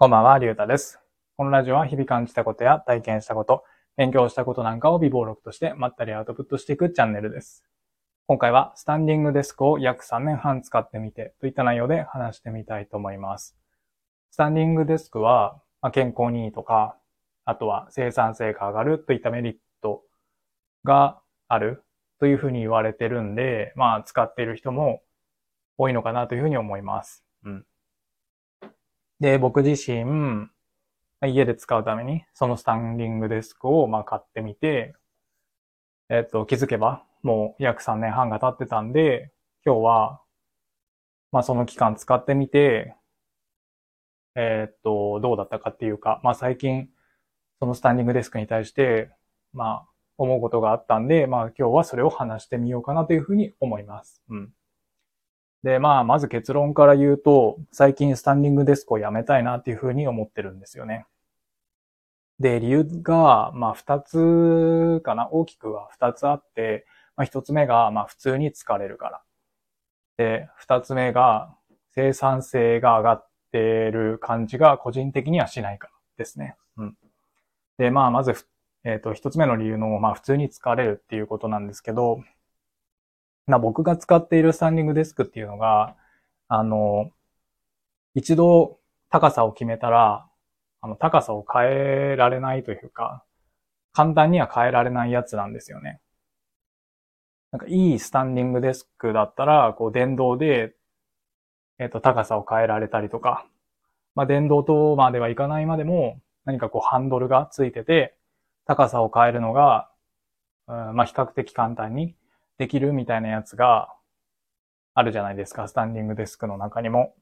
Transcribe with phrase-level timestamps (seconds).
[0.00, 0.98] こんばんは、りゅうたです。
[1.36, 3.64] このラジオは日々感じたことや体験したこと、
[3.98, 7.64] 勉強したことなんかを微暴録としてまったりアウトプットしていくチャンネルです。
[8.26, 13.58] 今回はスタンディングデスクを約3年半使ってみてといった内容で話してみたいと思います。
[14.30, 16.96] スタンディングデスクは、ま、健康にいいとか、
[17.44, 20.02] あとは生産性が上がるといったメリット
[20.82, 21.84] がある
[22.20, 25.02] というふうに言われてるんで、まあ使っている人も
[25.76, 27.22] 多いのかなというふうに思います。
[27.44, 27.66] うん。
[29.20, 30.48] で、僕自身、
[31.22, 34.94] 家で使うために、そのスタンディングデスクをまあ買ってみて、
[36.08, 39.32] えっと、気づけば、もう約3年半が経ってたんで、
[39.64, 40.22] 今日は、
[41.32, 42.96] まあその期間使ってみて、
[44.34, 46.88] えっと、どうだったかっていうか、まあ最近、
[47.60, 49.10] そのスタンディングデスクに対して、
[49.52, 54.22] まあ、思うことがあったんで、まあ今日はそれを話してみようかなというふうに思います。
[54.30, 54.52] うん。
[55.62, 61.06] で、まあ、まず結論から言うと、最近スタンディングデスクをやめたいなっていうふうに思ってるんですよね。
[62.38, 65.28] で、理由が、まあ、二つかな。
[65.30, 69.22] 大きくは二つあって、まあ、一つ目が、まあ、普通に疲れるから。
[70.16, 71.54] で、二つ目が、
[71.92, 73.58] 生産性が上がって
[73.90, 76.56] る感じが個人的にはしないからですね。
[76.78, 76.96] うん。
[77.76, 78.34] で、まあ、まず、
[78.84, 82.22] えっ、と、一つ目の理由の、まあ、普通に疲れるっていうことなんですけど、
[83.50, 85.96] まあ、僕が使っているスタンディングデスクっていうのが、
[86.48, 87.10] あの、
[88.14, 88.78] 一度
[89.10, 90.26] 高さを決めたら、
[90.80, 93.24] あの、高さを変えられないというか、
[93.92, 96.00] 簡単には変えられないやつなんですよね。
[97.52, 100.74] なんかいいスタンディングデスクだったら、こう電動で、
[101.78, 103.46] えっ、と、高さを変えられたりとか、
[104.14, 108.16] まあ、電動とまではいかないまでも、何かこうハンドルがついてて、
[108.66, 109.90] 高さを変えるのが、
[110.68, 112.14] うん、まあ、比較的簡単に
[112.60, 113.88] できるみたいなやつが
[114.92, 117.14] あるじゃないですか、スタンディングデスクの中にも。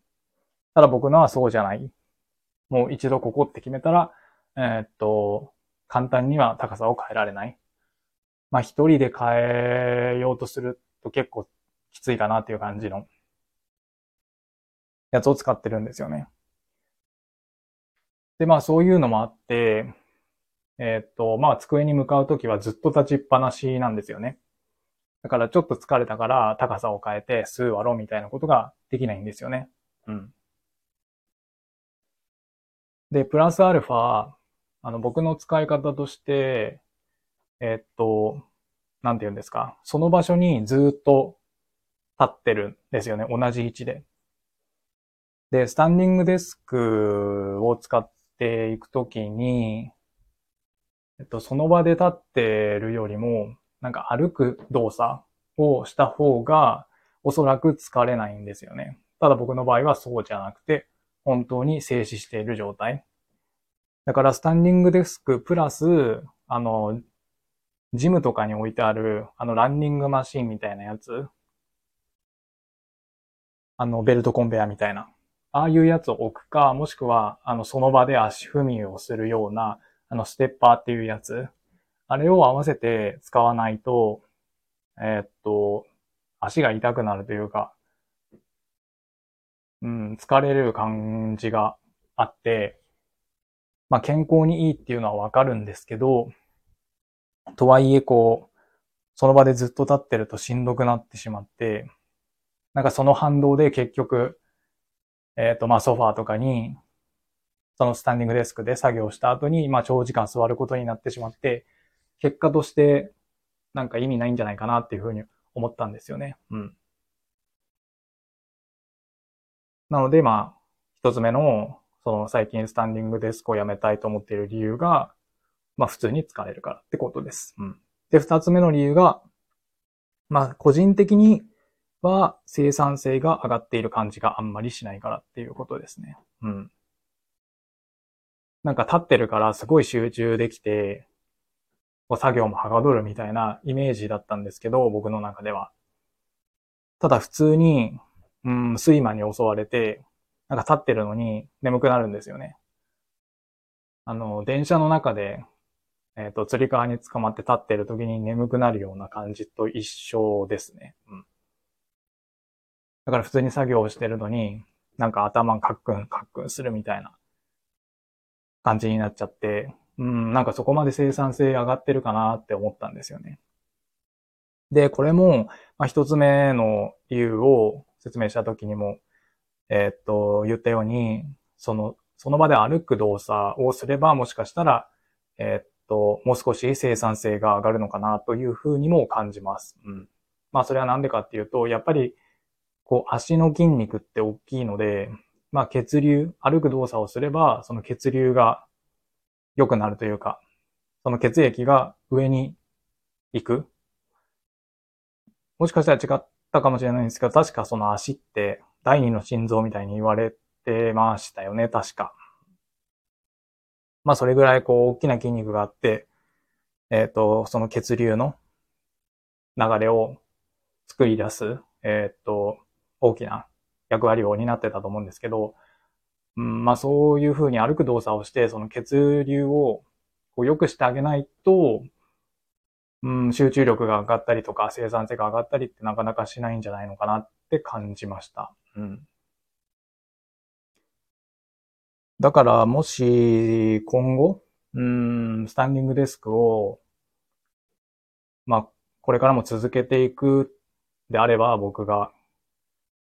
[0.75, 1.93] ただ僕のはそうじゃない。
[2.71, 4.13] もう一度ここって決めたら、
[4.57, 5.53] えーっと、
[5.87, 7.57] 簡単には高さを変えられない。
[8.51, 9.29] まあ一人で変
[10.17, 11.49] えようとすると結構
[11.93, 13.07] きついかなっていう感じの
[15.13, 16.27] やつを使ってるんですよね。
[18.41, 19.95] で、まあそういうのもあって、
[20.79, 24.41] えーっと、まあ机に向かうときはずっと立ちっぱなしなんですよね。
[25.23, 29.69] だからちょっと疲れたから高さを変えて数割ろうみたいなことができないんですよね。
[30.07, 30.33] うん。
[33.11, 34.33] で、プラスアルファ、
[34.83, 36.81] あの、僕の使い方として、
[37.61, 38.43] えーっと、
[39.03, 39.79] なんて言うんですか。
[39.83, 41.39] その場所にずっと
[42.21, 43.27] 立ってるんですよね。
[43.29, 44.05] 同じ位置で。
[45.51, 49.91] で、スタンディングデスクを使っていくときに、
[51.21, 55.21] えっと、その場で立ってるよりも、なんか歩く動作
[55.57, 56.87] をした方が
[57.23, 58.99] おそらく疲れないんですよね。
[59.21, 60.87] ただ僕の場合はそうじゃなくて、
[61.25, 63.05] 本当に静止している状態。
[64.07, 67.01] だからスタンディングデスクプラス、あの、
[67.93, 71.27] ジムとかに置いてある、あの、ランニングマシンみたいなやつ。
[73.77, 75.09] あの、ベルトコンベヤみたいな。
[75.53, 79.79] ああいうやつを置くか、もしくは、あの、その場で足踏みをするような、
[80.09, 81.49] あの、ステッパーっていうやつ。
[82.09, 84.23] あれを合わせて使わないと、
[85.01, 85.87] えーっと、
[86.41, 87.73] 足が痛くなるというか、
[89.83, 91.77] うん、疲れる感じが
[92.17, 92.81] あって、
[93.91, 96.31] まあ健康にいいっていうのはわかるんですけど、
[97.57, 98.59] とはいえこう、
[99.15, 101.91] その場でずっと立ってるとしんどくなってしまって、
[102.75, 104.41] なんかその反動で結局、
[105.37, 106.77] えーっとまあソファーとかに、
[107.77, 111.67] そのスタンディングデスクで作業した後に、まあ長時間座ることになってしまって、
[112.21, 113.13] 結果として
[113.75, 115.23] なんか意味ないんじゃないかなっていうふうに
[115.55, 116.37] 思ったんですよね。
[116.51, 116.77] うん。
[119.91, 120.59] なので、まあ、
[121.03, 125.13] 一つ目の、その最近スタンディングデスクをやめたいと思っている理由が、
[125.77, 127.55] まあ普通に疲れるからってことです。
[127.59, 127.81] うん。
[128.11, 129.23] で、二つ目の理由が、
[130.29, 131.43] まあ個人的に
[132.03, 136.17] は生産性が上がっている感じがあんまりしないからっていうことですね。
[136.43, 136.71] うん。
[138.65, 141.08] なんか立ってるからすごい集中できて、
[142.17, 145.71] 作業もはかどるみたいなイメージだったんですけど、僕の中では。
[147.01, 147.99] ただ普通に、
[148.45, 150.05] うん、睡魔に襲われて、
[150.49, 152.57] なんか立ってるのに眠くなるんですよね。
[154.05, 155.45] あの、電車の中で、
[156.17, 160.95] えっ、と、釣り革に捕まって立ってる時に眠くなるような感じと一緒ですね。
[161.09, 161.25] うん。
[163.05, 164.65] だから普通に作業をしてるのに、
[164.97, 167.13] なんか頭カックンカックンするみたいな
[168.63, 173.41] 感じになっちゃって、うん、なんかそこまで生産性上がってるかなって思ったんですよね。
[174.71, 175.47] で、これも、
[175.79, 178.99] まあ、一つ目の理由を説明した時にも、
[179.69, 181.25] えーっと、言ったように、
[181.57, 184.89] そのその場で歩く動作をすれば、もしかしたら、
[185.39, 189.79] えー、っと、もう少し生産性が上がるのかなというふうにも感じます。
[189.85, 190.09] うん。
[190.51, 192.15] まあ、それはなんでかっていうと、やっぱり、
[192.83, 195.11] こう、足の筋肉って大きいので、
[195.53, 198.65] まあ、血流、歩く動作をすれば、その血流が
[199.59, 200.41] 良くなるというか、
[201.03, 202.55] その血液が上に
[203.33, 203.67] 行く。
[205.59, 210.33] もしかしたら違ったかもしれないんですけど、確かその足って第二の心臓みたいに言われ
[210.65, 212.15] てましたよね、確か。
[214.05, 216.07] まあそれぐらいこう大きな筋肉があって、
[216.91, 218.37] えっ、ー、と、その血流の
[219.57, 220.19] 流れを
[220.87, 222.59] 作り出す、えっ、ー、と、
[223.01, 223.49] 大きな
[223.89, 225.57] 役割を担ってたと思うんですけど、
[226.39, 229.83] うん、まあそういうふうに歩く動作をして、その血流を
[230.37, 231.83] こう良くしてあげないと、
[233.03, 238.53] うん、集中力が上がったりとか生産性が上がったりってなかなかしないんじゃないのかなって感じました。
[238.77, 239.01] うん。
[242.21, 244.43] だから、もし、今後、
[244.75, 246.81] うん、スタンディングデスクを、
[248.47, 248.69] まあ、
[249.01, 250.53] これからも続けていく
[251.11, 252.13] であれば、僕が、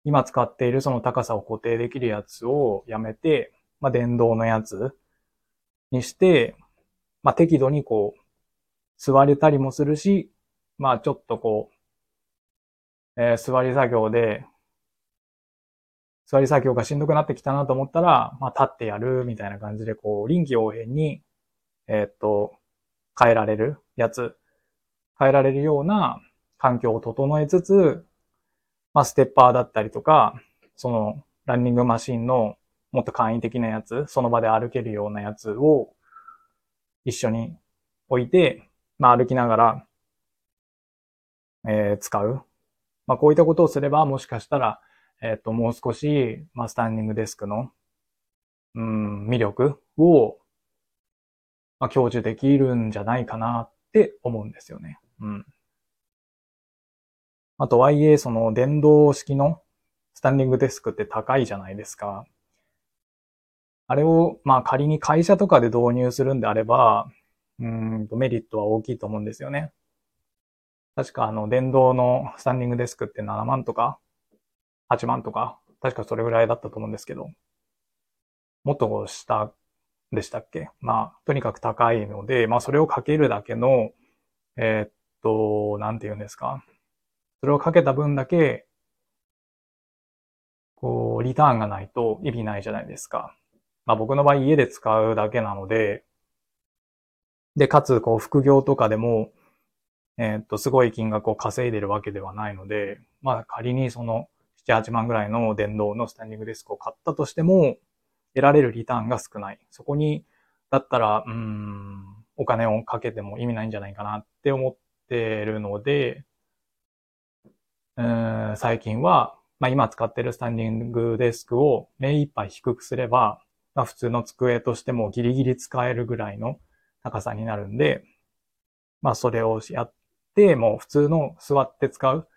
[0.06, 4.92] 今使っているその高さを固定できるやつをやめて、まあ、電動のやつ
[5.92, 6.56] にして、
[7.22, 8.20] まあ、適度にこう、
[8.98, 10.32] 座れたりもするし、
[10.78, 11.70] まあ、ちょっとこ
[13.18, 14.46] う、えー、座り作業で、
[16.26, 21.22] 座り作業がしんどくなってきたなと思ったら、まあ、立ってやるみたいな感じで、こう、臨機応変に、
[21.88, 22.54] えー、っと、
[23.20, 24.36] 変えられるやつ、
[25.20, 26.20] 変えられるような
[26.58, 28.06] 環境を整えつつ、
[28.94, 30.36] まあ、ステッパーだったりとか、
[30.76, 32.58] その、ランニングマシンの
[32.92, 35.94] もっと簡易的なやつ、その場で歩けるようなやつを
[37.06, 37.58] 一緒に
[38.08, 38.70] 置いて、
[39.00, 39.88] まあ、歩きながら、
[41.68, 42.46] えー、使う。
[43.08, 44.80] まあ、こういったことをすれば、もしかしたら、
[45.22, 47.72] えっ、ー、と、もう少し、まあ、スタンディングデスクの、
[48.76, 50.38] うん、魅力を、
[51.80, 55.00] まあ、享受できるんじゃないかなって思うんですよね。
[55.20, 55.46] うん。
[57.58, 59.62] あと、はいえ、その、電動式の
[60.14, 62.26] スタンディングデスクって高いじゃないですか。
[63.88, 67.10] あれを、まあ、仮に会社とかで導入するんであれば、
[67.60, 69.72] うんと、メリットは大きいと思うんですよね。
[70.96, 74.00] 確か、あの、電動のスタンディングデスクって7万とか
[74.90, 77.30] 8万とか、確かそれぐらいだったと思うんですけど、
[78.64, 79.52] もっと下
[80.12, 80.70] でしたっけ？
[80.80, 83.92] まあ、とにかく高いので、まあそれをかけるだけの、
[84.58, 84.92] えー、っ
[85.24, 86.64] と、なんて言うんですか？
[87.44, 88.68] それをかけた分だけ、
[90.76, 93.36] こう、リターンがないと意味ないじゃないですか。
[93.86, 96.06] まあ僕の場合家で使うだけなので、
[97.58, 99.34] で、かつ、こう、副業とかでも、
[100.18, 104.30] えー、っと、すごい金額を稼いでるわけではないので、まあ仮にその、
[104.66, 107.76] 7、8万ぐらいの電動のスタンディングデスクを買ったとしても、
[108.36, 109.60] 得られるリターンが少ない。
[109.70, 110.24] そこに、
[110.70, 112.06] だったら、うん、
[112.38, 114.78] お金をかけても意味ないんじゃないかなって思っ
[115.10, 116.24] てるので、
[117.96, 123.40] 最近は、まあ今使ってるスタンディングデスクを目いっぱい低くすれば、
[123.76, 126.60] まあ普通の机としてもギリギリ使えるぐらいの
[127.04, 128.04] 高さになるんで、
[129.02, 129.94] まあそれをやっ
[130.36, 132.28] て、もう普通の座って使う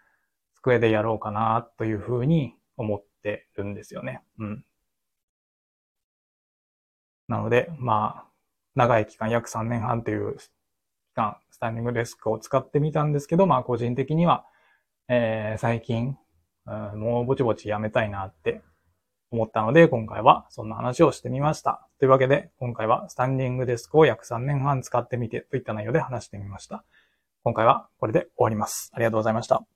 [0.57, 4.23] 机でやろうかなというふうに思ってるんですよね。
[4.39, 4.65] うん。
[7.29, 8.31] なので、まあ、
[8.75, 10.51] 長い期間、約3年半という期
[11.15, 14.45] 間、スタンディングデスクを使ってみたんですけど、まあ個人的には、
[15.09, 16.17] えー、最近、
[16.67, 18.63] うん、もうぼちぼちやめたいなって
[19.31, 21.89] 思ったので、今回はそんな話をしてみました。
[21.99, 26.85] というわけで、今回はスタンディングデスクを約3年半使ってみてといった内容で話してみました。
[27.43, 28.91] 今回はこれで終わります。
[28.95, 29.67] ありがとうございました。